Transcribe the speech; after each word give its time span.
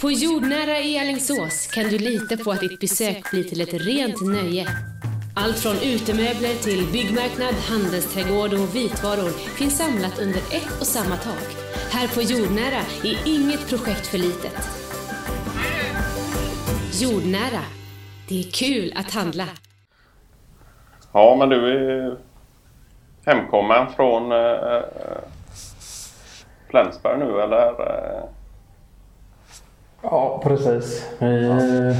På 0.00 0.10
Jordnära 0.10 0.78
i 0.78 0.98
Alingsås 0.98 1.66
kan 1.66 1.84
du 1.84 1.98
lita 1.98 2.44
på 2.44 2.50
att 2.50 2.60
ditt 2.60 2.80
besök 2.80 3.30
blir 3.30 3.44
till 3.44 3.60
ett 3.60 3.74
rent 3.74 4.20
nöje. 4.20 4.66
Allt 5.36 5.58
från 5.58 5.76
utemöbler 5.76 6.54
till 6.54 6.92
byggmarknad, 6.92 7.54
handelsträdgård 7.54 8.52
och 8.52 8.76
vitvaror 8.76 9.30
finns 9.30 9.78
samlat 9.78 10.18
under 10.18 10.38
ett 10.38 10.80
och 10.80 10.86
samma 10.86 11.16
tak. 11.16 11.56
Här 11.90 12.08
på 12.08 12.22
Jordnära 12.22 12.82
är 13.04 13.16
inget 13.26 13.68
projekt 13.68 14.06
för 14.06 14.18
litet. 14.18 14.58
Jordnära. 17.02 17.64
Det 18.28 18.38
är 18.40 18.50
kul 18.52 18.92
att 18.96 19.14
handla. 19.14 19.48
Ja, 21.12 21.36
men 21.38 21.48
du 21.48 21.58
är 21.66 22.16
hemkommen 23.26 23.86
från 23.96 24.32
eh, 24.32 24.38
eh, 24.38 24.76
äh, 24.76 25.24
Flensberg 26.70 27.18
nu 27.18 27.40
eller? 27.40 27.66
Eh, 27.66 28.39
Ja, 30.02 30.40
precis. 30.42 31.12
Vi, 31.18 31.48
ja. 31.48 31.94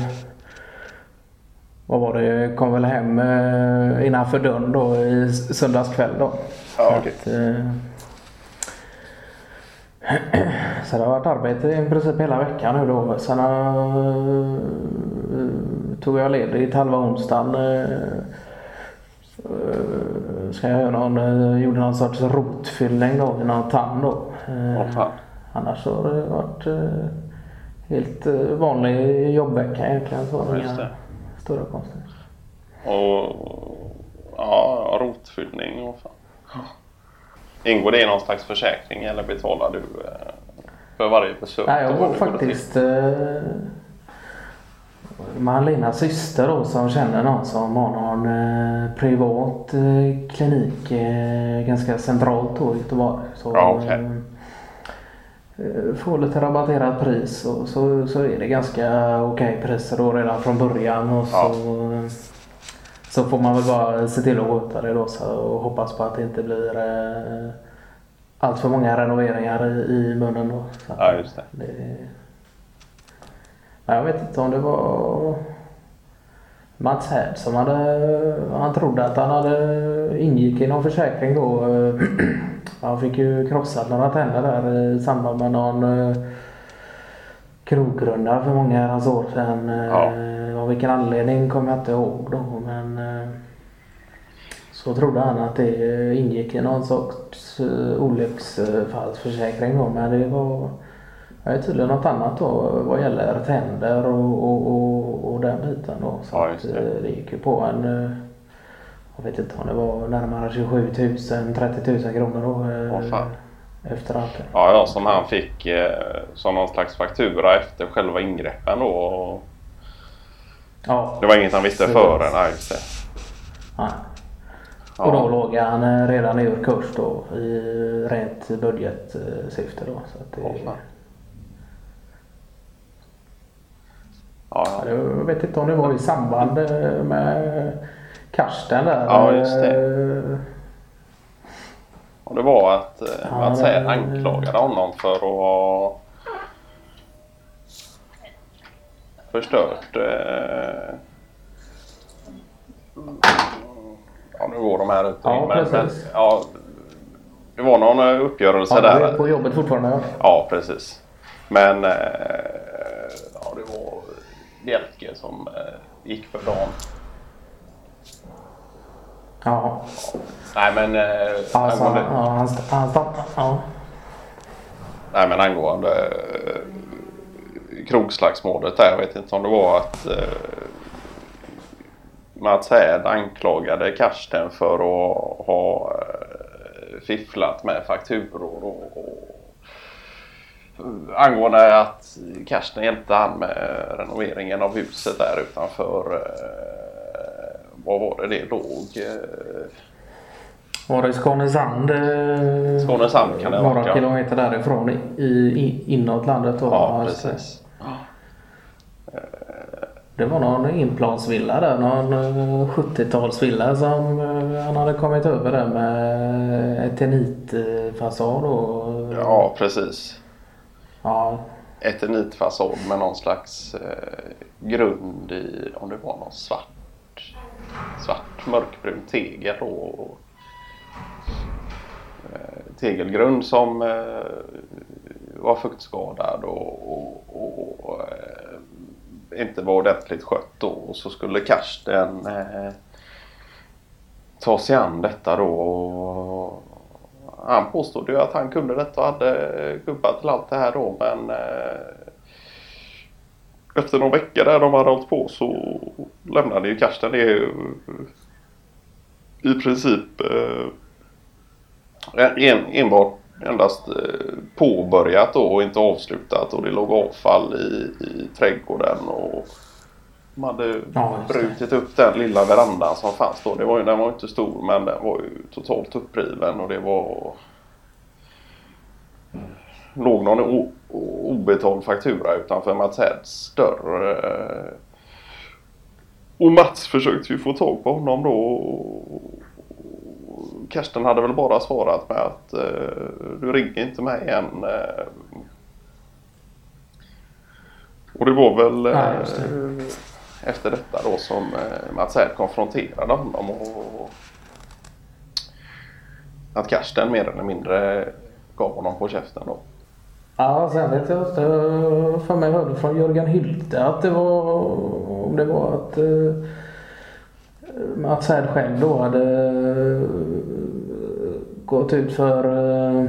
Vad 1.87 2.01
var 2.01 2.15
det? 2.15 2.57
kom 2.57 2.73
väl 2.73 2.85
hem 2.85 3.19
äh, 3.19 4.07
innanför 4.07 4.39
dörren 4.39 4.73
då 4.73 4.97
i 4.97 5.33
söndags 5.33 5.95
kväll 5.95 6.11
då. 6.19 6.33
Ja, 6.79 6.99
okay. 6.99 7.13
att, 7.13 7.27
så 10.87 10.97
det 10.97 11.05
har 11.05 11.11
varit 11.11 11.27
arbete 11.27 11.69
i 11.69 11.89
princip 11.89 12.21
hela 12.21 12.39
veckan 12.39 12.77
nu 12.77 12.87
då. 12.87 13.19
Sen 13.19 13.39
tog 16.01 16.19
jag 16.19 16.31
ledigt 16.31 16.75
halva 16.75 16.99
onsdagen 16.99 17.57
Eh, 19.45 20.53
ska 20.53 20.69
jag 20.69 20.81
göra 20.81 20.91
någon, 20.91 21.19
eh, 21.19 21.63
gjorde 21.63 21.81
någon 21.81 21.95
sorts 21.95 22.21
rotfyllning 22.21 23.19
då 23.19 23.37
i 23.41 23.45
någon 23.45 23.71
tand 23.71 24.03
då. 24.03 24.09
Oh, 24.49 25.09
Annars 25.53 25.87
har 25.87 26.15
det 26.15 26.23
varit 26.23 26.67
helt 27.91 28.27
vanlig 28.59 29.31
jobbvecka 29.35 29.87
egentligen. 29.87 30.27
Så 30.27 30.57
Just 30.63 30.77
det. 30.77 30.89
Stora 31.39 31.65
konstigheter. 31.65 32.15
Och 32.85 33.37
ja, 34.37 34.99
rotfyllning 35.01 35.83
och 35.83 35.99
fan. 36.03 36.13
Ingår 37.65 37.93
det 37.93 38.03
i 38.03 38.07
någon 38.07 38.21
slags 38.21 38.45
försäkring 38.45 39.05
eller 39.05 39.23
betalar 39.23 39.71
du 39.73 39.83
för 40.97 41.09
varje 41.09 41.35
besök? 41.41 41.67
Nej, 41.67 41.83
jag 41.83 41.93
var 41.93 42.15
faktiskt 42.15 42.77
Malina 45.39 45.93
syster 45.93 46.49
då 46.49 46.65
som 46.65 46.91
känner 46.91 47.23
någon 47.23 47.47
som 47.47 47.77
har 47.77 47.91
någon 47.91 48.27
eh, 48.27 48.91
privat 48.97 49.75
eh, 49.75 50.29
klinik 50.37 50.93
eh, 50.93 51.67
ganska 51.67 51.99
centralt 51.99 52.59
då 52.59 52.75
i 52.75 52.79
Göteborg. 52.79 53.23
Så, 53.35 53.53
ja, 53.55 53.75
okay. 53.75 54.05
Eh, 55.61 55.67
eh, 55.67 55.95
får 55.95 56.19
lite 56.19 56.41
rabatterat 56.41 57.01
pris 57.01 57.45
och 57.45 57.69
så, 57.69 58.07
så 58.07 58.23
är 58.23 58.39
det 58.39 58.47
ganska 58.47 59.17
okej 59.23 59.59
okay 59.59 59.67
priser 59.67 59.97
då 59.97 60.13
redan 60.13 60.43
från 60.43 60.59
början. 60.59 61.11
Och 61.11 61.27
så, 61.27 61.37
ja. 61.37 62.09
så 63.11 63.25
får 63.25 63.39
man 63.39 63.55
väl 63.55 63.65
bara 63.65 64.09
se 64.09 64.23
till 64.23 64.41
att 64.41 64.47
sköta 64.47 64.83
det 64.83 64.93
då 64.93 65.07
så, 65.09 65.25
och 65.25 65.61
hoppas 65.61 65.97
på 65.97 66.05
att 66.05 66.17
det 66.17 66.23
inte 66.23 66.43
blir 66.43 66.77
eh, 66.77 67.51
allt 68.39 68.59
för 68.59 68.69
många 68.69 68.97
renoveringar 68.97 69.67
i, 69.67 69.93
i 69.93 70.15
munnen 70.15 70.49
då. 70.49 70.65
Så 70.87 70.93
ja, 70.99 71.13
just 71.15 71.37
det. 71.37 71.43
det 71.51 71.97
jag 73.87 74.05
vet 74.05 74.21
inte 74.23 74.41
om 74.41 74.51
det 74.51 74.59
var 74.59 75.35
Mats 76.77 77.07
Härd 77.07 77.39
som 77.39 77.55
hade, 77.55 77.75
han 78.53 78.75
trodde 78.75 79.05
att 79.05 79.17
han 79.17 79.31
hade 79.31 80.21
ingick 80.21 80.61
i 80.61 80.67
någon 80.67 80.83
försäkring 80.83 81.35
då. 81.35 81.65
Han 82.81 83.01
fick 83.01 83.19
ju 83.19 83.49
krossat 83.49 83.91
några 83.91 84.11
tänder 84.11 84.43
där 84.43 84.95
i 84.97 85.01
samband 85.01 85.41
med 85.41 85.53
någon 85.53 85.85
eh, 85.85 86.17
krogrunda 87.65 88.45
för 88.45 88.55
många 88.55 88.79
herrans 88.79 89.07
år 89.07 89.25
sedan. 89.35 89.69
Ja. 89.69 90.13
Av 90.61 90.69
vilken 90.69 90.91
anledning 90.91 91.51
kommer 91.51 91.71
jag 91.71 91.79
inte 91.79 91.93
ihåg 91.93 92.29
då 92.31 92.63
men 92.67 92.99
eh, 92.99 93.29
så 94.73 94.95
trodde 94.95 95.21
han 95.21 95.39
att 95.39 95.57
det 95.57 96.15
ingick 96.15 96.55
i 96.55 96.61
någon 96.61 96.85
sorts 96.85 97.61
eh, 97.61 98.03
olycksfallsförsäkring 98.03 99.79
då 99.79 99.89
men 99.89 100.11
det 100.11 100.29
var 100.29 100.71
det 101.45 101.51
är 101.51 101.63
tydligen 101.63 101.89
något 101.89 102.07
annat 102.07 102.39
då 102.39 102.83
vad 102.87 103.01
gäller 103.01 103.45
tänder 103.47 104.07
och, 104.07 104.45
och, 104.45 104.67
och, 104.67 105.35
och 105.35 105.41
den 105.41 105.61
biten 105.61 105.95
då. 106.01 106.19
Så 106.23 106.37
ja, 106.37 106.51
det. 106.63 106.79
Eh, 106.79 107.03
det 107.03 107.09
gick 107.09 107.33
ju 107.33 107.39
på 107.39 107.61
en, 107.61 108.05
eh, 108.05 108.11
jag 109.17 109.25
vet 109.25 109.39
inte 109.39 109.55
om 109.59 109.67
det 109.67 109.73
var 109.73 110.09
närmare 110.09 110.53
27 110.53 110.81
000, 110.83 111.55
30 111.55 111.91
000 111.91 112.13
kronor 112.13 112.43
då. 112.43 112.49
Oh, 112.97 113.27
efter 113.85 114.15
allt 114.15 114.39
det. 114.39 114.45
Ja, 114.53 114.73
ja, 114.73 114.87
som 114.87 115.07
han 115.07 115.29
fick 115.29 115.67
som 116.35 116.55
någon 116.55 116.69
slags 116.69 116.97
faktura 116.97 117.57
efter 117.57 117.87
själva 117.87 118.21
ingreppen 118.21 118.79
då. 118.79 119.41
Ja. 120.87 121.19
Det 121.21 121.27
var 121.27 121.37
inget 121.37 121.53
han 121.53 121.63
visste 121.63 121.87
före, 121.87 122.31
nej 122.33 122.51
just 122.51 122.71
det. 122.71 122.79
Nej. 123.79 123.93
Och 124.99 125.13
då 125.13 125.29
låg 125.29 125.55
han 125.55 126.09
redan 126.09 126.39
ur 126.39 126.65
kurs 126.65 126.87
då 126.97 127.25
i 127.37 127.61
rent 128.11 128.49
budgetsyfte 128.61 129.85
då. 129.87 129.93
Så 130.13 130.19
att 130.19 130.33
det, 130.33 130.41
oh, 130.41 130.75
Ja, 134.51 134.83
Jag 134.87 135.25
vet 135.25 135.45
inte 135.45 135.61
om 135.61 135.67
det 135.67 135.75
var 135.75 135.95
i 135.95 135.99
samband 135.99 136.59
eh, 136.59 137.03
med 137.05 137.73
Karsten 138.31 138.85
där. 138.85 139.05
Ja, 139.05 139.33
just 139.33 139.55
det. 139.55 140.39
Och 142.25 142.37
det 142.37 142.43
var 142.43 142.75
att 142.75 143.03
eh, 143.03 143.31
man 143.31 143.57
säger 143.57 143.85
anklagade 143.85 144.59
honom 144.59 144.93
för 144.93 145.15
att 145.15 145.21
ha 145.21 145.97
förstört 149.33 149.97
eh, 149.97 150.95
Ja, 154.39 154.47
nu 154.47 154.59
går 154.59 154.79
de 154.79 154.91
här 154.91 155.11
ute. 155.11 155.19
Ja, 155.23 155.47
men, 155.49 155.65
precis. 155.65 156.05
Men, 156.05 156.13
ja, 156.13 156.45
det 157.57 157.63
var 157.63 157.79
någon 157.79 158.21
uppgörelse 158.21 158.75
ja, 158.75 158.81
där. 158.81 159.01
Ja, 159.01 159.17
på 159.17 159.29
jobbet 159.29 159.55
fortfarande. 159.55 160.01
Ja, 160.19 160.47
precis. 160.51 161.03
Men 161.49 161.83
ja, 161.83 163.55
det 163.57 163.73
var 163.73 164.01
Bjelke 164.65 165.15
som 165.15 165.49
eh, 165.49 166.11
gick 166.11 166.27
för 166.27 166.39
dagen. 166.39 166.69
Ja. 169.45 169.85
Nej 170.55 170.73
men... 170.75 170.95
Eh, 170.95 171.33
alltså, 171.53 171.85
angående... 171.85 172.01
ja, 172.11 172.47
han, 172.71 172.89
han, 172.95 173.15
ja. 173.37 173.59
Nej 175.13 175.29
men 175.29 175.41
angående 175.41 175.89
eh, 175.91 176.61
krogslagsmålet 177.89 178.77
där. 178.77 178.91
Jag 178.91 178.99
vet 178.99 179.17
inte 179.17 179.37
om 179.37 179.43
det 179.43 179.49
var 179.49 179.77
att 179.77 180.07
eh, 180.07 180.25
Mats 182.35 182.71
Häd 182.71 183.07
anklagade 183.07 183.93
Karsten 183.93 184.51
för 184.51 184.75
att 184.75 185.47
ha 185.47 185.95
eh, 185.95 187.01
fifflat 187.07 187.65
med 187.65 187.83
fakturor 187.87 188.65
och, 188.65 188.97
och 188.97 189.41
angående 191.17 191.81
att 191.81 192.19
Karsten 192.47 192.85
hjälpte 192.85 193.15
han 193.15 193.39
med 193.39 193.85
renoveringen 193.99 194.63
av 194.63 194.77
huset 194.77 195.19
där 195.19 195.43
utanför. 195.43 196.27
Eh, 197.91 198.01
vad 198.01 198.01
var 198.01 198.17
det 198.23 198.29
det 198.29 198.51
låg? 198.51 198.87
Eh, 198.97 199.69
var 200.89 201.03
det 201.03 201.13
Skånesand? 201.13 201.91
Eh, 201.91 202.87
Skånesand 202.87 203.41
kan 203.41 203.53
det. 203.53 203.63
Några 203.63 203.95
kilometer 203.95 204.37
därifrån 204.37 204.91
i, 205.17 205.23
i, 205.23 205.85
inåt 205.95 206.27
landet 206.27 206.57
då. 206.61 206.67
Ja, 206.67 207.05
precis. 207.07 207.63
Det 210.17 210.27
var 210.27 210.41
någon 210.41 210.71
inplansvilla 210.71 211.61
där, 211.61 211.79
någon 211.79 212.69
70-talsvilla 212.71 213.75
som 213.75 214.19
han 214.67 214.77
hade 214.77 214.93
kommit 214.99 215.27
över 215.27 215.53
där 215.53 215.67
med 215.67 216.87
eternitfasad 216.87 218.45
och... 218.45 219.15
Ja, 219.15 219.55
precis. 219.59 220.21
Ja. 221.03 221.39
Eternitfasad 221.81 222.71
med 222.89 222.99
någon 222.99 223.17
slags 223.17 223.75
eh, 223.75 224.35
grund 224.59 225.33
i, 225.33 225.73
om 225.75 225.89
det 225.89 225.97
var 225.97 226.17
någon 226.17 226.33
svart, 226.33 226.69
svart 228.05 228.47
mörkbrun 228.47 229.01
tegel 229.07 229.61
och 229.61 230.21
eh, 232.33 232.75
tegelgrund 232.81 233.45
som 233.45 233.83
eh, 233.83 234.27
var 235.37 235.57
fuktskadad 235.57 236.45
och, 236.45 236.97
och, 237.27 237.81
och 237.83 238.01
eh, 238.01 239.41
inte 239.43 239.63
var 239.63 239.75
ordentligt 239.75 240.23
skött 240.23 240.53
då. 240.59 240.69
Och 240.69 240.97
så 240.97 241.11
skulle 241.11 241.41
Karsten 241.41 242.27
eh, 242.27 242.73
ta 244.41 244.59
sig 244.59 244.77
an 244.77 245.03
detta 245.03 245.37
då 245.37 245.47
och 245.47 246.63
han 247.47 247.71
påstod 247.73 248.09
ju 248.09 248.21
att 248.21 248.33
han 248.33 248.49
kunde 248.49 248.75
detta 248.75 249.01
och 249.01 249.07
hade 249.07 249.81
gubbat 249.87 250.21
till 250.21 250.29
allt 250.29 250.51
det 250.51 250.57
här 250.57 250.73
då 250.73 250.97
men 250.99 251.31
eh, 251.31 252.00
efter 253.81 253.99
någon 253.99 254.11
vecka 254.11 254.45
där 254.45 254.61
de 254.61 254.75
hade 254.75 254.91
hållit 254.91 255.09
på 255.09 255.29
så 255.29 255.81
lämnade 256.23 256.69
ju 256.69 256.77
Karsten 256.77 257.13
det 257.13 257.49
i 259.43 259.55
princip 259.55 260.21
eh, 260.21 260.67
en, 262.37 262.67
enbart 262.67 263.19
endast 263.47 263.89
eh, 263.89 263.95
påbörjat 264.57 265.33
då 265.33 265.43
och 265.43 265.63
inte 265.63 265.79
avslutat 265.79 266.53
och 266.55 266.63
det 266.63 266.71
låg 266.71 266.91
avfall 266.91 267.55
i, 267.55 268.05
i 268.05 268.29
trädgården 268.39 269.09
och 269.09 269.47
de 270.35 270.45
hade 270.45 270.81
Ja, 270.95 271.19
brutit 271.29 271.73
upp 271.73 271.97
den 271.97 272.19
lilla 272.19 272.45
verandan 272.45 272.97
som 272.97 273.13
fanns 273.13 273.43
då. 273.45 273.55
Det 273.55 273.65
var 273.65 273.79
ju, 273.79 273.85
den 273.85 273.99
var 273.99 274.07
ju 274.07 274.13
inte 274.13 274.29
stor 274.29 274.63
men 274.67 274.85
den 274.85 275.05
var 275.05 275.21
ju 275.21 275.43
totalt 275.51 275.97
uppriven 275.97 276.61
och 276.61 276.69
det 276.69 276.79
var 276.79 277.33
låg 279.95 280.25
någon 280.25 280.41
obetald 280.93 281.85
faktura 281.85 282.35
utanför 282.35 282.75
Mats 282.75 282.99
Heds 282.99 283.55
dörr. 283.55 284.11
eh, 284.25 284.73
Och 286.39 286.53
Mats 286.53 286.87
försökte 286.89 287.33
ju 287.33 287.39
få 287.39 287.53
tag 287.53 287.85
på 287.85 287.93
honom 287.93 288.23
då. 288.23 288.33
och 288.33 289.41
Karsten 290.71 291.05
hade 291.05 291.21
väl 291.21 291.33
bara 291.35 291.61
svarat 291.61 292.09
med 292.09 292.19
att 292.19 292.53
eh, 292.53 293.05
du 293.41 293.53
ringer 293.53 293.79
inte 293.89 294.03
mig 294.03 294.23
igen. 294.23 294.65
eh. 294.65 295.05
Och 298.19 298.27
det 298.27 298.33
var 298.33 298.57
väl 298.65 298.87
eh, 298.87 298.93
Nej, 298.93 299.17
det. 299.39 300.49
efter 300.51 300.71
detta 300.71 301.01
då 301.11 301.17
som 301.19 301.43
eh, 301.55 301.95
Mats 301.97 302.17
Hed 302.17 302.29
konfronterade 302.37 303.13
honom 303.13 303.51
och 303.51 304.11
att 306.55 306.69
Karsten 306.69 307.13
mer 307.13 307.25
eller 307.29 307.43
mindre 307.43 308.09
gav 308.57 308.75
honom 308.75 308.99
på 308.99 309.09
käften 309.09 309.43
då. 309.47 309.59
Ja, 310.43 310.71
sen 310.73 310.91
vet 310.91 311.09
jag 311.09 311.19
inte. 311.19 311.35
För 312.27 312.37
mig 312.37 312.53
hörde 312.53 312.75
från 312.75 312.97
Jörgen 312.97 313.27
Hylte 313.27 313.85
att 313.85 314.03
det 314.03 314.11
var 314.11 314.43
om 315.25 315.37
det 315.37 315.45
var 315.45 315.73
att 315.75 315.99
eh, 315.99 316.35
Mats 317.97 318.27
själv 318.27 318.81
då 318.81 318.99
hade 318.99 319.49
eh, 319.49 320.03
gått 321.65 321.93
ut 321.93 322.13
för 322.13 322.45
eh, 322.45 323.05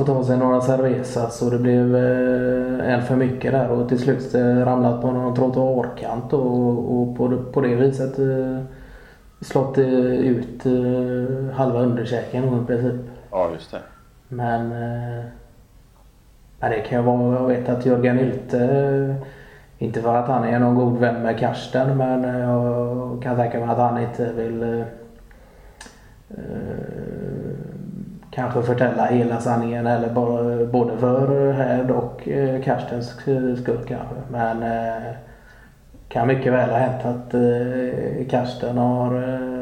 att 0.00 0.06
ta 0.06 0.24
sig 0.24 0.36
några 0.38 0.60
cervezas 0.60 1.42
och 1.42 1.50
det 1.50 1.58
blev 1.58 1.96
eh, 1.96 2.94
en 2.94 3.02
för 3.02 3.16
mycket 3.16 3.52
där 3.52 3.70
och 3.70 3.88
till 3.88 3.98
slut 3.98 4.34
eh, 4.34 4.40
ramlat 4.64 5.00
på 5.02 5.10
någon 5.10 5.34
trottoarkant 5.34 6.32
och, 6.32 7.00
och 7.00 7.16
på, 7.16 7.28
det- 7.28 7.52
på 7.52 7.60
det 7.60 7.74
viset 7.74 8.18
eh, 8.18 8.58
slått 9.40 9.78
eh, 9.78 9.84
ut 10.14 10.66
eh, 10.66 11.54
halva 11.56 11.80
underkäken 11.80 12.44
i 12.62 12.66
princip. 12.66 13.00
Ja, 13.30 13.50
just 13.52 13.70
det. 13.70 13.78
Men 14.28 14.72
eh, 14.72 15.24
ja, 16.64 16.70
det 16.70 16.80
kan 16.80 16.98
ju 16.98 17.04
vara, 17.04 17.34
jag 17.34 17.48
vet 17.48 17.68
att 17.68 17.86
Jörgen 17.86 18.18
Hylte, 18.18 18.58
eh, 18.58 19.14
inte 19.78 20.02
för 20.02 20.16
att 20.16 20.28
han 20.28 20.44
är 20.44 20.58
någon 20.58 20.74
god 20.74 20.98
vän 20.98 21.22
med 21.22 21.38
Karsten 21.38 21.96
men 21.96 22.24
eh, 22.24 22.40
jag 22.40 23.22
kan 23.22 23.36
tänka 23.36 23.58
mig 23.58 23.68
att 23.68 23.78
han 23.78 24.02
inte 24.02 24.32
vill 24.32 24.62
eh, 24.62 24.80
eh 26.30 26.44
kanske 28.30 28.62
förtälla 28.62 29.06
hela 29.06 29.40
sanningen 29.40 29.86
eller 29.86 30.08
bara, 30.08 30.66
både 30.66 30.96
för 30.96 31.52
Hed 31.52 31.90
och 31.90 32.28
Karstens 32.64 33.08
skull 33.08 33.84
kanske. 33.88 34.14
Men 34.28 34.62
eh, 34.62 35.12
kan 36.08 36.26
mycket 36.26 36.52
väl 36.52 36.70
ha 36.70 36.78
hänt 36.78 37.04
att 37.04 37.34
eh, 37.34 38.26
Karsten 38.30 38.78
har 38.78 39.16
eh, 39.16 39.53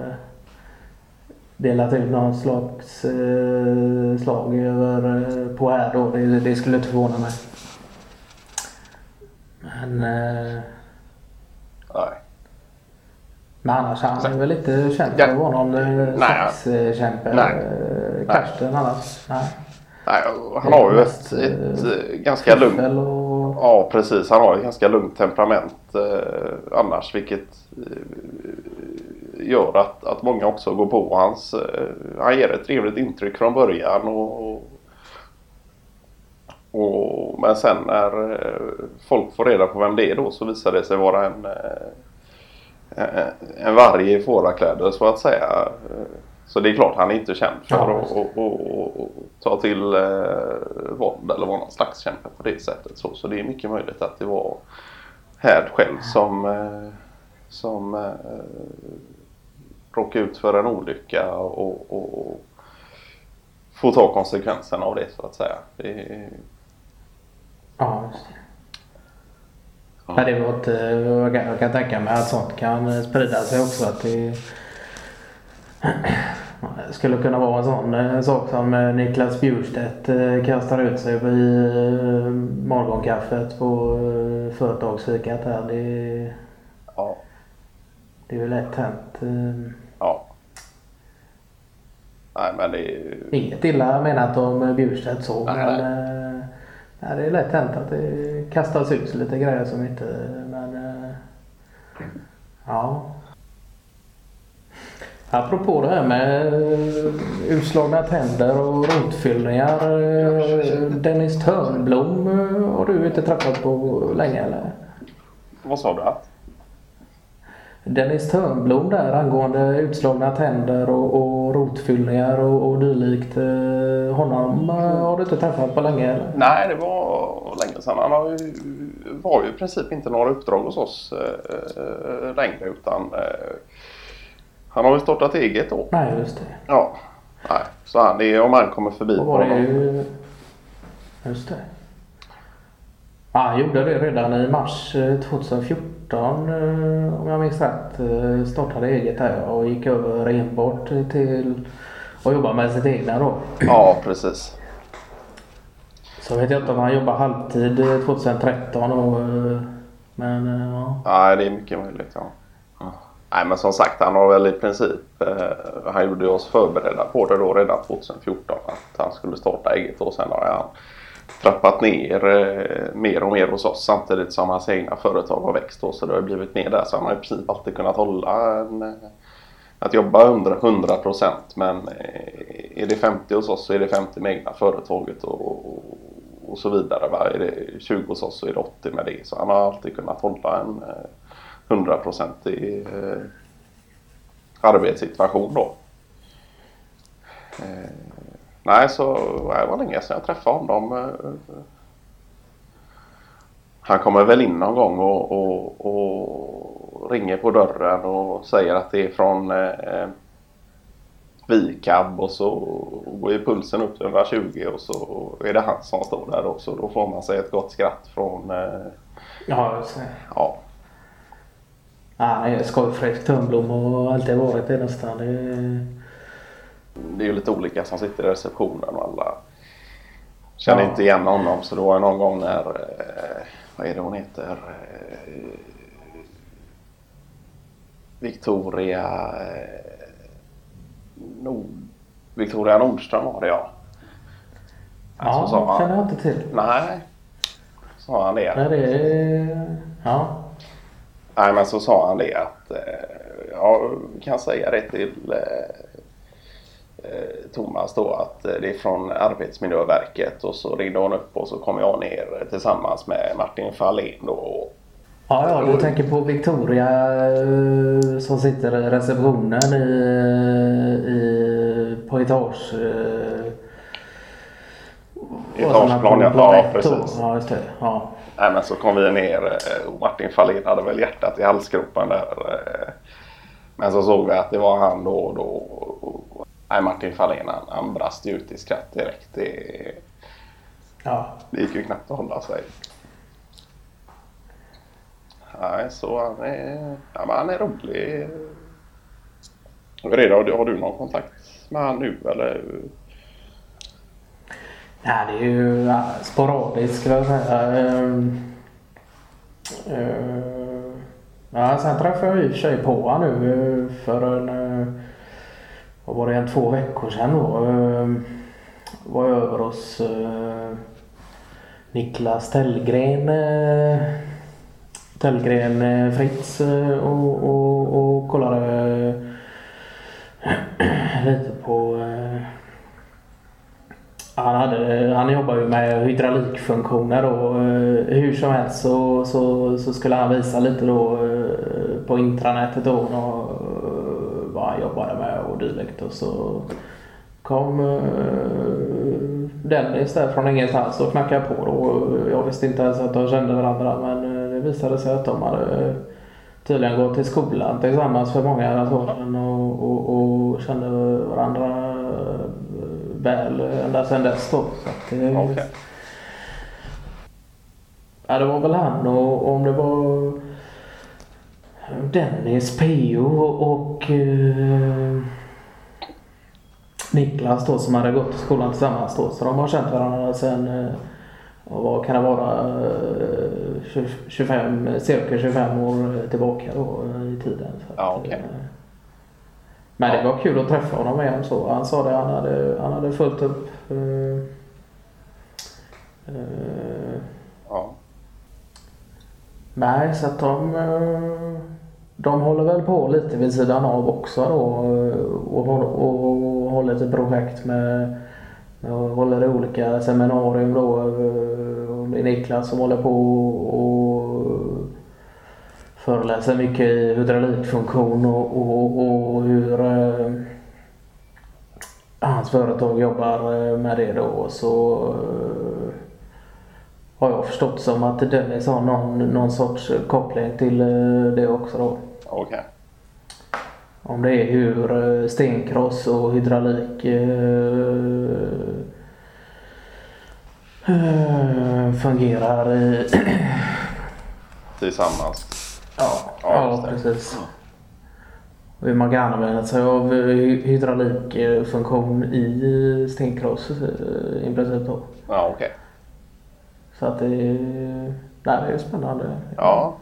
delat 1.62 1.92
ut 1.92 2.10
någon 2.10 2.34
slags 2.34 3.04
eh, 3.04 4.16
slag 4.22 4.54
över, 4.58 5.16
eh, 5.16 5.56
på 5.56 5.70
här 5.70 5.92
då. 5.92 6.10
Det, 6.10 6.40
det 6.40 6.56
skulle 6.56 6.76
inte 6.76 6.88
förvåna 6.88 7.18
mig. 7.18 7.32
Men, 9.60 10.02
eh, 10.02 10.60
Nej. 11.94 12.08
men 13.62 13.76
annars 13.76 14.02
han 14.02 14.32
är 14.32 14.38
väl 14.38 14.52
inte 14.52 14.90
känd 14.90 15.12
för 15.16 15.22
att 15.22 15.38
vara 15.38 15.64
någon 15.64 15.72
sexkämpe. 16.52 17.30
Eh, 17.30 18.34
Karsten 18.34 18.74
annars. 18.74 19.28
Nej. 19.28 19.44
Nej, 20.06 20.22
han 20.62 20.72
har 20.72 20.92
ju 20.92 21.00
ett, 21.00 21.06
Mest, 21.06 21.32
eh, 21.32 21.38
ett 21.40 21.84
eh, 21.84 22.16
ganska 22.16 22.56
lugnt 22.56 22.80
Och, 22.80 23.32
Ja 23.56 23.88
precis, 23.92 24.30
han 24.30 24.40
har 24.40 24.56
ett 24.56 24.62
ganska 24.62 24.88
lugnt 24.88 25.16
temperament 25.18 25.94
eh, 25.94 26.78
annars 26.78 27.14
vilket 27.14 27.48
eh, 27.76 27.92
gör 29.40 29.76
att, 29.76 30.04
att 30.04 30.22
många 30.22 30.46
också 30.46 30.74
går 30.74 30.86
på 30.86 31.16
hans... 31.16 31.54
Eh, 31.54 31.88
han 32.18 32.38
ger 32.38 32.52
ett 32.52 32.66
trevligt 32.66 32.96
intryck 32.96 33.38
från 33.38 33.54
början 33.54 34.08
och, 34.08 34.62
och 36.70 37.40
men 37.40 37.56
sen 37.56 37.76
när 37.86 38.32
eh, 38.32 38.86
folk 39.08 39.34
får 39.34 39.44
reda 39.44 39.66
på 39.66 39.78
vem 39.78 39.96
det 39.96 40.10
är 40.10 40.16
då 40.16 40.30
så 40.30 40.44
visar 40.44 40.72
det 40.72 40.84
sig 40.84 40.96
vara 40.96 41.26
en, 41.26 41.44
eh, 41.44 43.26
en- 43.66 43.74
varg 43.74 44.12
i 44.12 44.20
fårakläder 44.20 44.90
så 44.90 45.08
att 45.08 45.18
säga. 45.18 45.68
Så 46.46 46.60
det 46.60 46.70
är 46.70 46.74
klart 46.74 46.96
han 46.96 47.10
är 47.10 47.14
inte 47.14 47.34
känd 47.34 47.56
för 47.64 47.76
Ja, 47.76 48.00
att 48.00 48.10
och, 48.12 48.38
och, 48.38 49.00
och, 49.00 49.10
ta 49.40 49.60
till 49.60 49.94
eh, 49.94 50.90
våld 50.98 51.30
eller 51.30 51.46
vara 51.46 51.58
någon 51.58 51.70
slags 51.70 52.00
kämpe 52.00 52.28
på 52.36 52.42
det 52.42 52.62
sättet. 52.62 52.98
Så, 52.98 53.14
så 53.14 53.28
det 53.28 53.40
är 53.40 53.44
mycket 53.44 53.70
möjligt 53.70 54.02
att 54.02 54.18
det 54.18 54.24
var 54.24 54.56
Härd 55.38 55.70
själv 55.74 56.00
som, 56.00 56.44
eh, 56.44 56.88
som 57.48 57.94
eh, 57.94 58.10
råkade 59.94 60.24
ut 60.24 60.38
för 60.38 60.58
en 60.58 60.66
olycka 60.66 61.34
och, 61.34 61.92
och, 61.92 62.18
och 62.18 62.40
får 63.72 63.92
ta 63.92 64.14
konsekvenserna 64.14 64.84
av 64.84 64.94
det 64.94 65.06
så 65.16 65.26
att 65.26 65.34
säga. 65.34 65.56
Det, 65.76 66.28
ja, 67.78 68.10
just 68.12 68.26
det. 68.28 68.34
Ja. 70.06 70.14
Ja. 70.16 70.24
det 70.24 70.40
var 70.40 70.54
inte, 70.54 70.70
jag, 70.70 71.32
kan, 71.32 71.46
jag 71.46 71.58
kan 71.58 71.72
tänka 71.72 72.00
mig 72.00 72.14
att 72.14 72.28
sånt 72.28 72.56
kan 72.56 73.02
sprida 73.02 73.36
sig 73.36 73.60
också. 73.60 73.84
Att 73.86 74.02
det 74.02 74.34
skulle 76.90 77.16
kunna 77.16 77.38
vara 77.38 77.58
en 77.58 77.64
sån 77.64 77.94
eh, 77.94 78.20
sak 78.20 78.48
som 78.50 78.74
eh, 78.74 78.94
Niklas 78.94 79.40
Bjurstedt 79.40 80.08
eh, 80.08 80.44
kastar 80.44 80.82
ut 80.82 81.00
sig 81.00 81.14
i 81.14 81.16
eh, 81.16 82.30
morgonkaffet 82.66 83.58
på 83.58 83.96
eh, 83.96 84.54
företagsfikat 84.56 85.44
här. 85.44 85.62
Det, 85.68 86.32
ja, 86.96 87.16
det 88.26 88.36
är 88.36 88.40
ju 88.40 88.48
lätt 88.48 88.74
hänt. 88.74 89.18
Nej 92.34 92.52
men 92.56 92.70
det 92.70 92.78
är 92.78 93.14
Inget 93.30 93.64
illa 93.64 94.02
menat 94.02 94.36
om 94.36 94.74
Bjurstedt 94.76 95.24
så 95.24 95.44
Nej, 95.44 95.56
men 95.56 95.80
eh, 95.80 96.44
ja, 97.00 97.14
det 97.14 97.26
är 97.26 97.30
lätt 97.30 97.52
hänt 97.52 97.76
att 97.76 97.90
det 97.90 98.44
kastas 98.52 98.92
ut 98.92 99.14
lite 99.14 99.38
grejer 99.38 99.64
som 99.64 99.86
inte 99.86 100.04
men 100.50 100.74
eh, 100.74 101.10
ja. 102.66 103.02
Apropå 105.30 105.80
det 105.82 105.88
här 105.88 106.06
med 106.08 106.54
eh, 106.54 107.14
utslagna 107.48 108.02
tänder 108.02 108.60
och 108.60 108.88
rotfyllningar. 108.88 109.80
Dennis 111.00 111.44
Törnblom 111.44 112.26
har 112.76 112.86
du 112.86 113.06
inte 113.06 113.22
träffat 113.22 113.62
på 113.62 114.02
länge 114.16 114.42
eller? 114.42 114.70
Vad 115.62 115.78
sa 115.78 115.94
du? 115.94 116.02
Att? 116.02 116.31
Dennis 117.84 118.30
Törnblom 118.30 118.90
där 118.90 119.12
angående 119.12 119.80
utslagna 119.80 120.36
tänder 120.36 120.90
och, 120.90 121.14
och 121.14 121.54
rotfyllningar 121.54 122.38
och, 122.38 122.68
och 122.70 122.78
dylikt. 122.78 123.36
eh, 123.36 124.16
Honom 124.16 124.70
eh, 124.70 124.76
har 124.76 125.16
du 125.16 125.22
inte 125.22 125.36
träffat 125.36 125.74
på 125.74 125.80
länge 125.80 126.12
eller? 126.12 126.32
Nej, 126.36 126.68
det 126.68 126.74
var 126.74 127.56
länge 127.66 127.80
sedan. 127.82 127.98
Han 127.98 128.12
har 128.12 128.30
ju, 128.30 128.36
var 129.22 129.42
ju 129.42 129.48
i 129.48 129.52
princip 129.52 129.92
inte 129.92 130.10
några 130.10 130.30
uppdrag 130.30 130.62
hos 130.62 130.76
oss 130.76 131.12
eh, 131.12 131.82
eh, 131.82 132.34
längre 132.36 132.64
utan 132.68 133.02
eh, 133.14 133.56
han 134.68 134.84
har 134.84 134.94
ju 134.94 135.00
startat 135.00 135.34
eget 135.34 135.70
då. 135.70 135.88
Nej, 135.92 136.12
just 136.18 136.36
det. 136.36 136.44
Ja. 136.66 136.92
Nej. 137.50 137.62
Så 137.84 137.98
han 138.00 138.20
är, 138.20 138.40
om 138.40 138.52
han 138.52 138.70
kommer 138.70 138.90
förbi 138.90 139.16
på 139.16 139.38
det 139.38 139.44
honom. 139.44 139.58
ju... 139.58 140.04
Just 141.24 141.48
det. 141.48 141.54
Ja, 143.32 143.40
han 143.40 143.60
gjorde 143.60 143.84
det 143.84 143.98
redan 143.98 144.32
i 144.34 144.48
mars 144.48 144.94
eh, 144.94 145.20
2014 145.20 145.91
eh, 146.18 147.20
om 147.20 147.28
jag 147.28 147.40
minns 147.40 147.60
rätt. 147.60 148.00
Eh, 148.00 148.44
Startade 148.44 148.88
eget 148.88 149.18
här 149.18 149.42
och 149.44 149.68
gick 149.68 149.86
över 149.86 150.26
enbart 150.30 150.88
till 150.88 151.64
att 152.24 152.32
jobba 152.32 152.52
med 152.52 152.72
sitt 152.72 152.86
egna 152.86 153.18
då. 153.18 153.34
Ja, 153.60 153.96
precis. 154.04 154.56
Så 156.20 156.36
vet 156.36 156.50
jag 156.50 156.60
inte 156.60 156.72
om 156.72 156.78
han 156.78 156.94
jobbar 156.94 157.14
halvtid 157.14 157.80
eh, 157.80 157.98
2013 158.06 158.92
och, 158.92 159.20
eh, 159.20 159.60
men 160.14 160.60
eh, 160.60 160.74
ja. 160.74 161.02
Nej, 161.04 161.36
det 161.36 161.46
är 161.46 161.50
mycket 161.50 161.78
möjligt. 161.78 162.10
Ja. 162.14 162.22
Nej, 163.30 163.46
men 163.46 163.58
som 163.58 163.72
sagt, 163.72 164.00
han 164.02 164.14
har 164.14 164.28
väl 164.28 164.46
i 164.46 164.52
princip, 164.52 165.00
eh, 165.22 165.92
han 165.92 166.04
gjorde 166.04 166.28
oss 166.28 166.46
förberedda 166.46 167.04
på 167.04 167.26
det 167.26 167.36
då 167.36 167.54
redan 167.54 167.82
2014 167.86 168.56
att 168.66 169.04
han 169.04 169.12
skulle 169.12 169.36
starta 169.36 169.74
eget 169.74 170.00
och 170.00 170.14
sen 170.14 170.28
har 170.30 170.46
han 170.46 170.66
trappat 171.40 171.80
ner 171.80 172.24
eh, 172.24 172.94
mer 172.94 173.22
och 173.22 173.32
mer 173.32 173.48
hos 173.48 173.64
oss 173.64 173.84
samtidigt 173.84 174.32
som 174.32 174.48
hans 174.48 174.68
egna 174.68 174.96
företag 174.96 175.40
har 175.40 175.52
växt 175.52 175.80
då, 175.80 175.92
så 175.92 176.06
det 176.06 176.14
har 176.14 176.22
blivit 176.22 176.54
mer 176.54 176.70
där 176.70 176.84
så 176.84 176.96
han 176.96 177.06
har 177.06 177.12
i 177.12 177.16
princip 177.16 177.50
alltid 177.50 177.76
kunnat 177.76 177.96
hålla 177.96 178.58
en, 178.58 178.82
eh, 178.82 178.92
att 179.78 179.94
jobba 179.94 180.26
100, 180.26 180.56
100 180.62 180.96
procent 180.96 181.56
men 181.56 181.76
eh, 181.76 182.82
är 182.82 182.86
det 182.86 182.96
50 182.96 183.34
hos 183.34 183.48
oss 183.48 183.66
så 183.66 183.72
är 183.72 183.78
det 183.78 183.88
50 183.88 184.20
med 184.20 184.36
egna 184.36 184.52
företaget 184.52 185.24
och, 185.24 185.46
och, 185.46 185.98
och 186.46 186.58
så 186.58 186.70
vidare. 186.70 187.08
Va? 187.08 187.30
Är 187.34 187.38
det 187.38 187.80
20 187.80 188.08
hos 188.08 188.22
oss 188.22 188.38
så 188.38 188.46
är 188.46 188.52
det 188.52 188.60
80 188.60 188.90
med 188.90 189.06
det 189.06 189.26
så 189.26 189.38
han 189.38 189.48
har 189.48 189.66
alltid 189.66 189.96
kunnat 189.96 190.20
hålla 190.20 190.60
en 190.60 190.82
eh, 190.82 191.04
100 191.68 191.96
procent 191.96 192.46
i 192.46 192.84
eh, 192.92 193.22
arbetssituation 194.60 195.54
då. 195.54 195.74
Eh, 197.58 197.90
Nej, 198.62 198.88
så 198.88 199.14
det 199.14 199.66
var 199.66 199.76
länge 199.78 200.00
sedan 200.00 200.16
jag 200.16 200.26
träffade 200.26 200.56
honom. 200.72 201.10
Han 203.80 203.98
kommer 203.98 204.24
väl 204.24 204.40
in 204.40 204.58
någon 204.58 204.74
gång 204.74 204.98
och, 204.98 205.32
och, 205.32 205.86
och 205.86 207.10
ringer 207.10 207.36
på 207.36 207.50
dörren 207.50 208.00
och 208.00 208.46
säger 208.46 208.74
att 208.74 208.90
det 208.90 209.06
är 209.06 209.10
från 209.10 209.50
eh, 209.50 210.08
Vikab 211.46 212.20
och 212.20 212.30
så 212.30 212.58
går 213.06 213.32
ju 213.32 213.44
pulsen 213.44 213.82
upp 213.82 213.96
till 213.96 214.06
120 214.06 214.64
och 214.74 214.80
så 214.80 215.28
är 215.44 215.52
det 215.52 215.60
han 215.60 215.82
som 215.82 216.04
står 216.04 216.30
där 216.30 216.46
och 216.46 216.60
så 216.60 216.76
då 216.76 216.88
får 216.88 217.08
man 217.08 217.22
sig 217.22 217.38
ett 217.38 217.50
gott 217.50 217.72
skratt 217.72 218.10
från... 218.14 218.50
Eh, 218.50 218.86
Ja, 219.46 219.76
just 219.76 219.94
det. 219.94 220.06
ja, 220.34 220.56
Han 222.16 222.44
är 222.52 222.62
skojfräck 222.62 223.24
Törnblom 223.24 223.70
och 223.70 224.12
alltid 224.12 224.36
varit 224.36 224.66
det 224.68 224.76
nästan. 224.76 225.18
Det... 225.18 226.01
det 226.94 227.24
är 227.24 227.26
ju 227.26 227.32
lite 227.32 227.50
olika 227.50 227.84
som 227.84 227.98
sitter 227.98 228.24
i 228.24 228.26
receptionen 228.26 228.88
och 228.88 229.04
alla 229.08 229.34
känner 230.56 230.82
Ja. 230.82 230.88
inte 230.88 231.02
igen 231.02 231.26
honom 231.26 231.62
så 231.62 231.74
då 231.76 231.84
var 231.84 231.94
det 231.94 232.00
någon 232.00 232.18
gång 232.18 232.38
när, 232.40 232.66
eh, 232.66 233.46
vad 233.76 233.86
är 233.86 233.94
det 233.94 234.00
hon 234.00 234.12
heter? 234.12 234.50
Eh, 234.52 235.32
Victoria 238.20 239.32
eh, 239.40 240.06
Nord, 241.42 241.66
Victoria 242.34 242.78
Nordström 242.78 243.24
var 243.24 243.40
det 243.40 243.46
ja. 243.46 243.70
Ja, 245.18 245.32
Så 245.32 245.46
sa 245.48 245.66
han- 245.66 245.78
känner 245.80 245.96
jag 245.96 246.04
inte 246.10 246.22
till. 246.22 246.42
Nej, 246.52 247.00
sa 247.98 248.26
han 248.26 248.34
det. 248.34 248.54
Nej, 248.56 248.68
det 248.68 248.94
är... 248.96 249.76
Ja. 250.04 250.36
Nej 251.34 251.52
men 251.52 251.66
så 251.66 251.80
sa 251.80 252.08
han 252.08 252.18
det 252.18 252.34
att 252.34 252.70
eh, 252.70 252.76
jag 253.50 254.00
kan 254.22 254.38
säga 254.38 254.70
det 254.70 254.90
till 254.90 255.32
eh, 255.32 255.74
Thomas 257.54 257.94
då 257.94 258.12
att 258.14 258.44
eh, 258.44 258.52
det 258.60 258.70
är 258.70 258.74
från 258.78 259.10
Arbetsmiljöverket 259.12 260.44
och 260.44 260.54
så 260.54 260.76
ringde 260.76 260.98
hon 260.98 261.12
upp 261.12 261.30
och 261.36 261.48
så 261.48 261.58
kom 261.58 261.78
jag 261.78 262.00
ner 262.00 262.46
tillsammans 262.50 263.06
med 263.06 263.32
Martin 263.38 263.72
Fahlén 263.72 264.26
då. 264.26 264.32
Och, 264.32 264.72
Ja, 265.28 265.48
ja, 265.48 265.72
du 265.72 265.78
tänker 265.78 266.02
på 266.10 266.20
Victoria 266.20 266.86
eh, 267.26 268.18
som 268.18 268.38
sitter 268.38 268.76
i 268.86 268.90
receptionen 268.90 269.72
i, 269.74 269.84
i, 271.08 271.96
på 272.10 272.20
etage... 272.20 272.74
eh, 272.74 273.52
Etageplan, 275.56 276.20
ja. 276.20 276.64
precis. 276.72 277.16
Ja, 277.20 277.34
just 277.34 277.48
det. 277.48 277.58
Ja. 277.80 278.08
nej 278.38 278.52
men 278.52 278.62
så 278.62 278.74
kom 278.74 278.96
vi 278.96 279.10
ner 279.10 279.42
eh, 279.46 279.88
och 279.92 280.00
Martin 280.00 280.28
Fahlén 280.32 280.62
hade 280.66 280.82
väl 280.82 280.98
hjärtat 281.00 281.38
i 281.38 281.42
halsgropen 281.42 282.08
där. 282.08 282.34
eh, 282.48 282.92
Men 283.76 283.92
så 283.92 284.02
såg 284.02 284.26
vi 284.26 284.32
att 284.32 284.50
det 284.50 284.58
var 284.58 284.78
han 284.78 285.04
då 285.04 285.14
och 285.14 285.34
då. 285.34 285.62
Nej 286.72 286.82
Martin 286.82 287.14
Fahlén 287.14 287.48
han, 287.48 287.64
han 287.68 287.94
brast 287.94 288.26
ju 288.26 288.32
ut 288.32 288.52
i 288.52 288.58
skratt 288.58 288.92
direkt. 288.92 289.28
Det, 289.34 289.92
ja. 291.02 291.32
Det 291.50 291.60
gick 291.60 291.74
ju 291.74 291.82
knappt 291.82 292.10
att 292.10 292.16
hålla 292.16 292.40
sig. 292.40 292.62
Nej, 295.60 295.90
så 295.90 296.20
han 296.20 296.46
är, 296.46 296.96
ja, 297.12 297.26
men 297.26 297.36
han 297.36 297.50
är 297.50 297.58
rolig. 297.58 298.28
Redan, 300.02 300.58
har 300.58 300.64
du 300.64 300.78
någon 300.78 300.98
kontakt 300.98 301.32
med 301.68 301.82
han 301.82 301.98
nu 301.98 302.18
eller? 302.24 302.64
Nej, 305.02 305.26
det 305.26 305.32
är 305.32 305.50
ju 305.50 305.84
ja, 305.84 306.04
sporadiskt 306.22 307.00
skulle 307.00 307.14
jag 307.14 307.26
säga. 307.26 307.60
Ehm, 307.62 308.54
eh, 309.86 310.92
ja, 311.50 311.78
sen 311.78 311.98
träffade 311.98 312.26
jag 312.26 312.44
i 312.44 312.48
och 312.48 312.50
för 312.50 312.58
sig 312.58 312.76
på 312.76 313.10
honom 313.10 313.40
nu 313.40 313.88
för 314.04 314.36
en... 314.36 314.61
Vad 316.04 316.16
var 316.16 316.26
det? 316.26 316.34
En 316.34 316.48
två 316.48 316.70
veckor 316.70 317.10
sedan 317.10 317.32
då. 317.32 317.64
Eh, 317.66 318.08
Var 319.12 319.28
jag 319.28 319.38
över 319.38 319.58
hos 319.58 320.00
eh, 320.00 320.76
Niklas 321.92 322.50
Tellgren. 322.50 323.28
eh, 323.28 323.98
Tellgren 325.18 325.82
eh, 325.82 326.12
Fritz 326.12 326.60
eh, 326.60 326.98
och, 326.98 327.44
och, 327.44 328.16
och 328.16 328.28
kollade 328.28 328.66
eh, 330.42 330.54
lite 331.24 331.50
på 331.64 331.96
eh, 331.96 332.42
han, 334.34 334.54
hade, 334.54 335.12
han 335.14 335.32
jobbar 335.32 335.56
ju 335.56 335.68
med 335.68 336.06
hydraulikfunktioner 336.06 337.24
och 337.24 337.56
eh, 337.56 338.04
hur 338.06 338.32
som 338.34 338.52
helst 338.52 338.82
så, 338.82 339.24
så, 339.24 339.78
så 339.78 339.92
skulle 339.92 340.14
han 340.14 340.30
visa 340.36 340.58
lite 340.60 340.86
då 340.86 341.24
eh, 341.24 342.06
på 342.06 342.18
intranätet 342.18 342.84
då 342.84 342.92
och, 342.92 343.50
vad 344.62 344.70
han 344.70 344.80
jobbade 344.80 345.14
med 345.14 345.40
och 345.40 345.58
dylikt 345.58 346.02
och 346.02 346.12
så 346.12 346.60
kom 347.42 347.80
eh, 347.80 348.02
Dennis 349.64 350.14
där 350.14 350.32
från 350.32 350.48
ingenstans 350.48 351.00
och 351.00 351.10
knackade 351.10 351.40
på 351.40 351.64
då. 351.64 352.08
Jag 352.30 352.42
visste 352.42 352.66
inte 352.66 352.82
ens 352.82 353.00
att 353.00 353.14
de 353.14 353.28
kände 353.28 353.54
varandra 353.54 353.98
men 353.98 354.44
eh, 354.44 354.50
det 354.50 354.60
visade 354.60 354.98
sig 354.98 355.14
att 355.14 355.24
de 355.24 355.42
hade 355.42 355.94
tydligen 356.64 357.00
gått 357.00 357.14
till 357.14 357.24
skolan 357.24 357.80
tillsammans 357.80 358.32
för 358.32 358.42
många 358.42 358.62
herrans 358.62 358.92
år 358.92 359.06
sedan 359.06 359.34
och, 359.34 359.82
och, 359.82 360.16
och 360.16 360.60
kände 360.60 361.16
varandra 361.16 361.90
eh, 361.90 362.46
väl 363.22 363.60
ända 363.60 364.04
sedan 364.04 364.22
dess 364.22 364.50
då. 364.50 364.64
Så 365.08 365.14
det, 365.14 365.36
Okej. 365.36 365.64
Ja, 368.26 368.38
det 368.38 368.44
var 368.44 368.60
väl 368.60 368.74
han 368.74 369.06
och 369.06 369.54
om 369.54 369.64
det 369.64 369.72
var 369.72 370.32
Dennis, 372.12 372.78
PO 372.78 373.24
och 373.44 374.10
eh, 374.10 375.20
Niklas 377.12 377.66
då 377.66 377.78
som 377.78 377.94
hade 377.94 378.12
gått 378.12 378.34
i 378.34 378.38
skolan 378.38 378.70
tillsammans 378.70 379.16
då. 379.16 379.30
Så 379.30 379.44
de 379.44 379.58
har 379.58 379.68
känt 379.68 379.92
varandra 379.92 380.34
sedan, 380.34 380.68
eh, 380.68 380.92
och 381.64 381.82
vad 381.82 382.06
kan 382.06 382.16
det 382.16 382.22
vara, 382.22 382.68
eh, 382.84 383.82
20 383.92 384.06
25, 384.28 385.00
cirka 385.00 385.38
25 385.38 385.78
år 385.80 386.28
tillbaka 386.30 386.64
då 386.74 387.04
eh, 387.14 387.22
i 387.32 387.40
tiden. 387.44 387.72
Ja, 387.96 388.16
okej. 388.20 388.32
eh, 388.32 388.64
Men 389.96 390.16
det 390.16 390.28
var 390.32 390.38
kul 390.38 390.58
att 390.58 390.68
träffa 390.68 390.96
honom 390.96 391.20
igen 391.20 391.44
så. 391.44 391.68
Han 391.72 391.86
sa 391.86 392.02
det, 392.02 392.16
han 392.16 392.30
hade, 392.30 392.76
han 392.80 392.92
hade 392.92 393.12
fullt 393.12 393.42
upp. 393.42 393.68
eh, 393.90 393.96
eh. 396.34 397.20
Nej, 399.74 400.14
så 400.14 400.26
att 400.26 400.38
de, 400.38 400.76
eh, 400.76 401.60
de 402.16 402.40
håller 402.40 402.64
väl 402.64 402.82
på 402.82 403.08
lite 403.08 403.36
vid 403.36 403.54
sidan 403.54 403.84
av 403.84 404.08
också 404.08 404.44
då 404.48 404.84
eh, 404.84 405.24
och, 405.24 405.58
och, 405.58 405.66
hå- 405.66 406.64
och 406.64 406.70
håller 406.70 406.94
ett 406.94 407.10
projekt 407.10 407.64
med, 407.64 408.14
med 408.80 408.92
och 408.92 409.08
håller 409.10 409.48
olika 409.48 410.00
seminarium 410.00 410.74
då. 410.74 410.98
Eh, 410.98 411.98
och 412.00 412.08
Det 412.08 412.18
är 412.18 412.24
Niklas 412.24 412.68
som 412.70 412.78
håller 412.78 413.02
på 413.02 413.10
och 413.66 414.48
föreläser 415.96 416.56
mycket 416.56 416.86
i 416.86 417.14
hydraulikfunktion 417.14 418.26
och, 418.26 418.56
och, 418.56 419.34
och 419.36 419.42
hur 419.42 419.78
hans 422.20 422.50
företag 422.50 423.00
jobbar 423.00 423.76
med 423.76 423.96
det 423.96 424.12
då. 424.12 424.46
Så 424.48 424.98
har 427.22 427.30
jag 427.30 427.46
förstått 427.46 427.80
som 427.80 428.02
att 428.02 428.30
Dennis 428.30 428.66
har 428.66 428.80
någon, 428.80 429.18
någon 429.18 429.52
sorts 429.52 429.92
koppling 430.06 430.58
till 430.58 430.80
eh, 430.80 430.86
det 431.36 431.48
också 431.48 431.78
då. 431.78 431.96
Okej. 432.26 432.60
Om 434.02 434.22
det 434.22 434.30
är 434.34 434.52
hur 434.52 434.92
eh, 435.22 435.28
stenkross 435.28 436.06
och 436.06 436.32
hydraulik 436.34 437.04
eh, 437.04 438.28
fungerar 442.02 442.72
i... 442.74 443.08
Tillsammans. 444.78 445.46
Ja, 445.98 446.12
Ja, 446.42 446.82
ja, 446.82 446.86
precis. 446.90 447.38
Och 448.80 448.86
hur 448.86 448.94
man 448.94 449.10
kan 449.10 449.32
använda 449.32 449.64
sig 449.64 449.82
av 449.82 450.12
hy- 450.12 450.62
hydraulikfunktion 450.66 452.24
i 452.24 453.08
stenkross 453.14 453.70
i 454.42 454.52
princip 454.54 454.86
då. 454.86 455.00
Ja, 455.28 455.50
okej. 455.54 455.70
Så 457.02 457.08
att 457.08 457.18
det 457.18 457.26
är, 457.26 458.14
nej, 458.42 458.62
det 458.66 458.74
är 458.74 458.78
spännande. 458.78 459.24
Ja. 459.56 459.94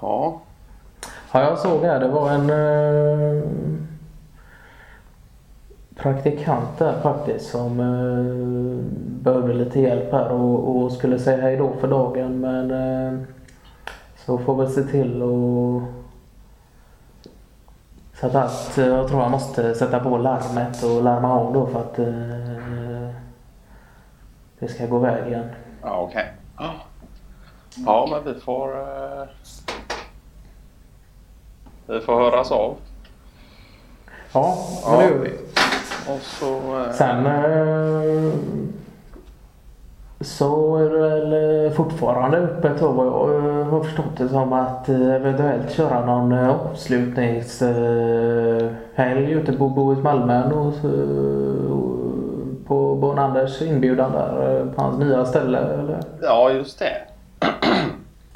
Ja. 0.00 0.40
Ja, 1.32 1.40
jag 1.42 1.58
såg 1.58 1.82
här. 1.82 2.00
Det 2.00 2.08
var 2.08 2.30
en 2.30 2.50
eh, 2.50 3.42
praktikant 5.96 6.78
där 6.78 7.00
faktiskt 7.02 7.50
som 7.50 7.80
eh, 7.80 8.84
behövde 9.22 9.54
lite 9.54 9.80
hjälp 9.80 10.12
här 10.12 10.32
och, 10.32 10.76
och 10.76 10.92
skulle 10.92 11.18
säga 11.18 11.42
hej 11.42 11.56
då 11.56 11.72
för 11.80 11.88
dagen. 11.88 12.40
Men 12.40 12.70
eh, 12.70 13.20
så 14.26 14.38
får 14.38 14.64
vi 14.64 14.72
se 14.72 14.82
till 14.82 15.22
och 15.22 15.82
så 18.20 18.26
att 18.26 18.76
jag 18.76 19.08
tror 19.08 19.20
han 19.20 19.30
måste 19.30 19.74
sätta 19.74 20.00
på 20.00 20.18
larmet 20.18 20.82
och 20.82 21.02
larma 21.02 21.40
av 21.40 21.52
då 21.52 21.66
för 21.66 21.80
att 21.80 21.98
eh, 21.98 22.51
det 24.62 24.68
ska 24.68 24.86
gå 24.86 24.98
vägen. 24.98 25.44
Ja, 25.82 26.00
okej. 26.08 26.32
Ja. 26.58 26.70
Ja, 27.86 28.08
men 28.10 28.34
vi 28.34 28.40
får... 28.40 28.80
Eh, 28.80 29.24
vi 31.86 32.00
får 32.00 32.14
höras 32.16 32.52
av. 32.52 32.74
Ja, 34.32 34.56
men 34.84 34.94
Ja. 34.94 35.00
det 35.00 35.04
gör 35.08 35.18
vi. 35.18 35.30
Och 36.12 36.20
så... 36.22 36.78
eh, 36.80 36.90
Sen 36.92 37.26
eh, 37.26 38.32
så 40.20 40.76
är 40.76 40.90
det 40.90 40.98
väl 40.98 41.70
fortfarande 41.74 42.36
öppet 42.38 42.78
så 42.78 42.92
vad 42.92 43.06
jag 43.06 43.34
eh, 43.60 43.66
har 43.66 43.82
förstått 43.82 44.16
det 44.18 44.28
som 44.28 44.52
att 44.52 44.88
eh, 44.88 45.14
eventuellt 45.14 45.70
köra 45.72 46.04
någon 46.06 46.32
eh, 46.32 46.48
avslutningshelg 46.48 49.32
ute 49.32 49.52
på 49.52 49.68
Bohus 49.68 50.04
Malmön 50.04 50.52
och 50.52 50.74
så, 50.74 50.88
på 52.66 52.94
Bon 52.94 53.18
Anders 53.18 53.62
inbjudan 53.62 54.12
där 54.12 54.60
eh, 54.60 54.66
på 54.66 54.82
hans 54.82 54.98
nya 54.98 55.24
ställe. 55.24 55.58
Eller? 55.58 56.00
Ja, 56.22 56.50
just 56.50 56.78
det. 56.78 56.92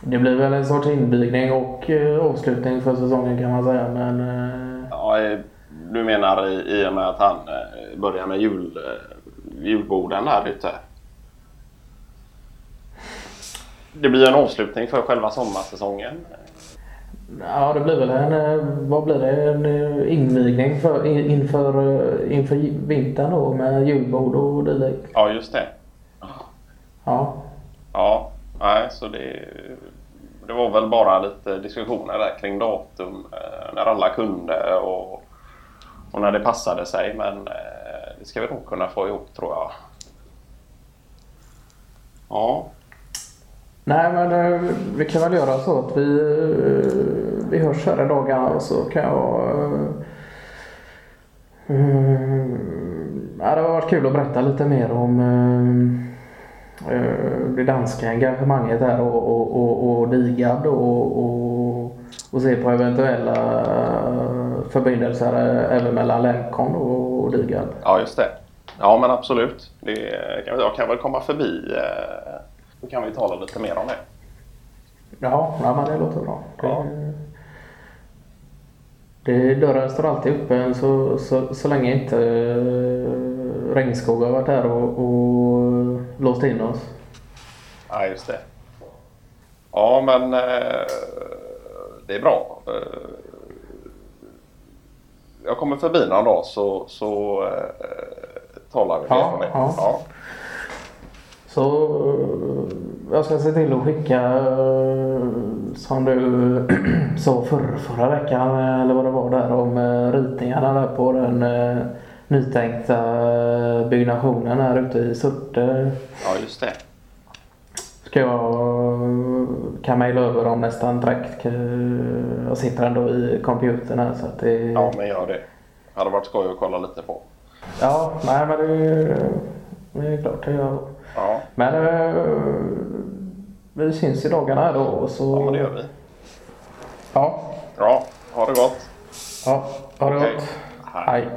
Det 0.02 0.18
blir 0.18 0.34
väl 0.34 0.52
en 0.52 0.66
sorts 0.66 0.86
invigning 0.86 1.52
och 1.52 1.90
eh, 1.90 2.18
avslutning 2.18 2.80
för 2.80 2.96
säsongen 2.96 3.38
kan 3.38 3.50
man 3.50 3.64
säga 3.64 3.88
men 3.88 4.20
eh, 4.20 4.88
Ja, 4.90 5.36
du 5.92 6.04
menar 6.04 6.48
i, 6.48 6.54
i 6.54 6.88
och 6.88 6.92
med 6.92 7.08
att 7.08 7.18
han 7.18 7.36
börjar 7.96 8.26
med 8.26 8.40
jul, 8.40 8.78
julborden 9.62 10.24
där 10.24 10.48
ute? 10.48 10.68
Det 13.92 14.08
blir 14.08 14.28
en 14.28 14.34
avslutning 14.34 14.88
för 14.88 15.02
själva 15.02 15.30
sommarsäsongen. 15.30 16.14
Ja, 17.40 17.72
det 17.72 17.80
blir 17.80 17.96
väl 17.96 18.10
en, 18.10 18.32
eh, 18.32 18.64
vad 18.80 19.04
blir 19.04 19.18
det, 19.18 19.50
en 19.50 19.64
eh, 19.66 20.12
invigning 20.12 20.80
för, 20.80 21.06
in- 21.06 21.30
inför, 21.30 21.68
eh, 22.28 22.38
inför 22.38 22.56
vintern 22.86 23.30
då 23.30 23.52
med 23.54 23.88
julbord 23.88 24.34
och 24.36 24.64
dylikt. 24.64 25.08
Ja, 25.14 25.30
just 25.30 25.52
det. 25.52 25.66
Ja. 27.04 27.34
Ja, 27.92 28.30
nej, 28.60 28.88
så 28.90 29.08
det, 29.08 29.48
det 30.46 30.52
var 30.52 30.70
väl 30.70 30.88
bara 30.88 31.18
lite 31.18 31.58
diskussioner 31.58 32.18
där 32.18 32.38
kring 32.40 32.58
datum 32.58 33.26
när 33.74 33.82
alla 33.86 34.08
kunde 34.08 34.74
och, 34.74 35.22
och 36.12 36.20
när 36.20 36.32
det 36.32 36.40
passade 36.40 36.86
sig. 36.86 37.14
Men 37.14 37.44
det 38.18 38.24
ska 38.24 38.40
vi 38.40 38.46
nog 38.46 38.66
kunna 38.66 38.88
få 38.88 39.08
ihop 39.08 39.34
tror 39.34 39.50
jag. 39.54 39.70
Ja, 42.28 42.66
Nej, 43.88 44.12
men 44.12 44.32
eh, 44.32 44.60
vi 44.96 45.04
kan 45.04 45.22
väl 45.22 45.32
göra 45.32 45.58
så 45.58 45.78
att 45.78 45.96
vi, 45.96 46.18
eh, 46.18 47.50
vi 47.50 47.58
hörs 47.58 47.86
här 47.86 48.04
i 48.04 48.08
dagarna 48.08 48.48
och 48.48 48.62
så 48.62 48.84
kan 48.84 49.02
jag... 49.02 49.50
Eh, 51.66 52.46
ja, 53.38 53.54
det 53.54 53.60
har 53.60 53.68
varit 53.68 53.90
kul 53.90 54.06
att 54.06 54.12
berätta 54.12 54.40
lite 54.40 54.64
mer 54.64 54.90
om 54.90 55.18
det 57.56 57.64
danska 57.64 58.08
engagemanget 58.08 58.80
här 58.80 59.00
och, 59.00 59.16
och, 59.16 59.56
och, 59.56 60.00
och 60.00 60.08
Digab 60.08 60.66
och, 60.66 61.18
och, 61.18 61.98
och 62.30 62.42
se 62.42 62.56
på 62.56 62.70
eventuella 62.70 63.64
förbindelser 64.70 65.32
även 65.70 65.94
mellan 65.94 66.22
Lemcon 66.22 66.74
och, 66.74 67.24
och 67.24 67.32
Digab. 67.32 67.68
ja 67.82 68.00
just 68.00 68.16
det. 68.16 68.28
Ja, 68.78 68.98
men 69.00 69.10
absolut. 69.10 69.70
Det, 69.80 69.92
jag 70.46 70.74
kan 70.76 70.88
väl 70.88 70.98
komma 70.98 71.20
förbi 71.20 71.74
eh, 72.80 72.80
Då 72.80 72.86
kan 72.86 73.02
vi 73.02 73.12
tala 73.14 73.34
lite 73.34 73.58
mer 73.58 73.78
om 73.78 73.86
det. 73.86 73.96
Ja, 75.18 75.58
ja 75.62 75.74
men 75.76 75.84
det 75.84 75.98
låter 75.98 76.20
bra. 76.20 76.42
Ja. 76.62 76.84
Det, 79.24 79.54
dörren 79.54 79.90
står 79.90 80.06
alltid 80.06 80.32
öppen 80.32 80.74
så, 80.74 81.18
så, 81.18 81.54
så 81.54 81.68
länge 81.68 81.92
inte 82.02 82.16
uh, 82.16 83.74
Regnskog 83.74 84.22
har 84.22 84.30
varit 84.30 84.46
här 84.46 84.66
och, 84.66 84.88
och 84.98 86.00
låst 86.18 86.42
in 86.42 86.60
oss. 86.60 86.78
Ja, 87.88 88.06
just 88.06 88.26
det. 88.26 88.38
Ja, 89.72 90.02
men 90.06 90.34
eh, 90.34 90.86
det 92.06 92.14
är 92.14 92.20
bra. 92.20 92.58
Eh, 92.66 93.08
jag 95.44 95.58
kommer 95.58 95.76
förbi 95.76 96.06
någon 96.08 96.24
dag 96.24 96.44
så, 96.44 96.84
så 96.88 97.42
eh, 97.46 97.86
talar 98.72 98.96
vi 99.00 99.08
mer 99.10 99.16
Ja, 99.16 99.32
om 99.34 99.40
det. 99.40 99.48
ja. 99.54 100.00
Så 101.56 101.62
eh, 102.08 102.76
jag 103.12 103.24
ska 103.24 103.38
se 103.38 103.52
till 103.52 103.72
att 103.72 103.84
skicka 103.84 104.20
eh, 104.22 105.26
som 105.76 106.04
du 106.04 106.66
sa 107.18 107.42
förra, 107.42 107.76
förra 107.76 108.10
veckan 108.10 108.50
eh, 108.50 108.80
eller 108.80 108.94
vad 108.94 109.04
det 109.04 109.10
var 109.10 109.30
där 109.30 109.52
om 109.52 109.78
ritningarna 110.12 110.80
där 110.80 110.96
på 110.96 111.12
den 111.12 111.44
nytänkta 112.28 112.98
byggnationen 113.90 114.60
här 114.60 114.78
ute 114.78 114.98
i 114.98 115.14
Surte. 115.14 115.90
ja, 116.24 116.40
just 116.40 116.60
det. 116.60 116.72
Ska 118.04 118.20
jag 118.20 118.98
kan 119.82 119.98
mejla 119.98 120.20
över 120.20 120.44
dem 120.44 120.60
nästan 120.60 121.00
direkt. 121.00 121.44
Jag 122.48 122.58
sitter 122.58 122.86
ändå 122.86 123.08
i 123.08 123.40
computern 123.44 123.98
här 123.98 124.14
så 124.14 124.26
att 124.26 124.38
det... 124.38 124.52
Ja, 124.52 124.92
men 124.96 125.08
gör 125.08 125.26
det. 125.26 125.32
Det 125.32 125.98
hade 125.98 126.10
varit 126.10 126.26
skoj 126.26 126.46
att 126.50 126.58
kolla 126.58 126.78
lite 126.78 127.02
på. 127.02 127.20
Ja, 127.80 128.12
nej 128.26 128.46
men 128.46 128.58
det, 128.58 129.16
det 129.92 130.06
är 130.06 130.22
klart 130.22 130.44
det 130.44 130.52
gör. 130.52 130.78
Ja. 131.16 131.40
Men 131.54 131.74
eh, 131.74 132.14
vi 133.72 133.92
syns 133.92 134.24
i 134.24 134.28
dagarna 134.28 134.60
här 134.60 134.72
då. 134.72 134.80
Och 134.80 135.10
så... 135.10 135.36
Ja, 135.36 135.44
men 135.44 135.52
det 135.52 135.58
gör 135.58 135.70
vi. 135.70 135.82
Ja. 137.12 137.40
Ja, 137.78 138.04
ha 138.32 138.46
det 138.46 138.52
gott. 138.52 138.88
Ja, 139.46 139.68
ha 139.98 140.10
det 140.10 140.16
okay. 140.16 140.34
gott. 140.34 140.44
Hej. 140.84 141.04
Hej. 141.06 141.28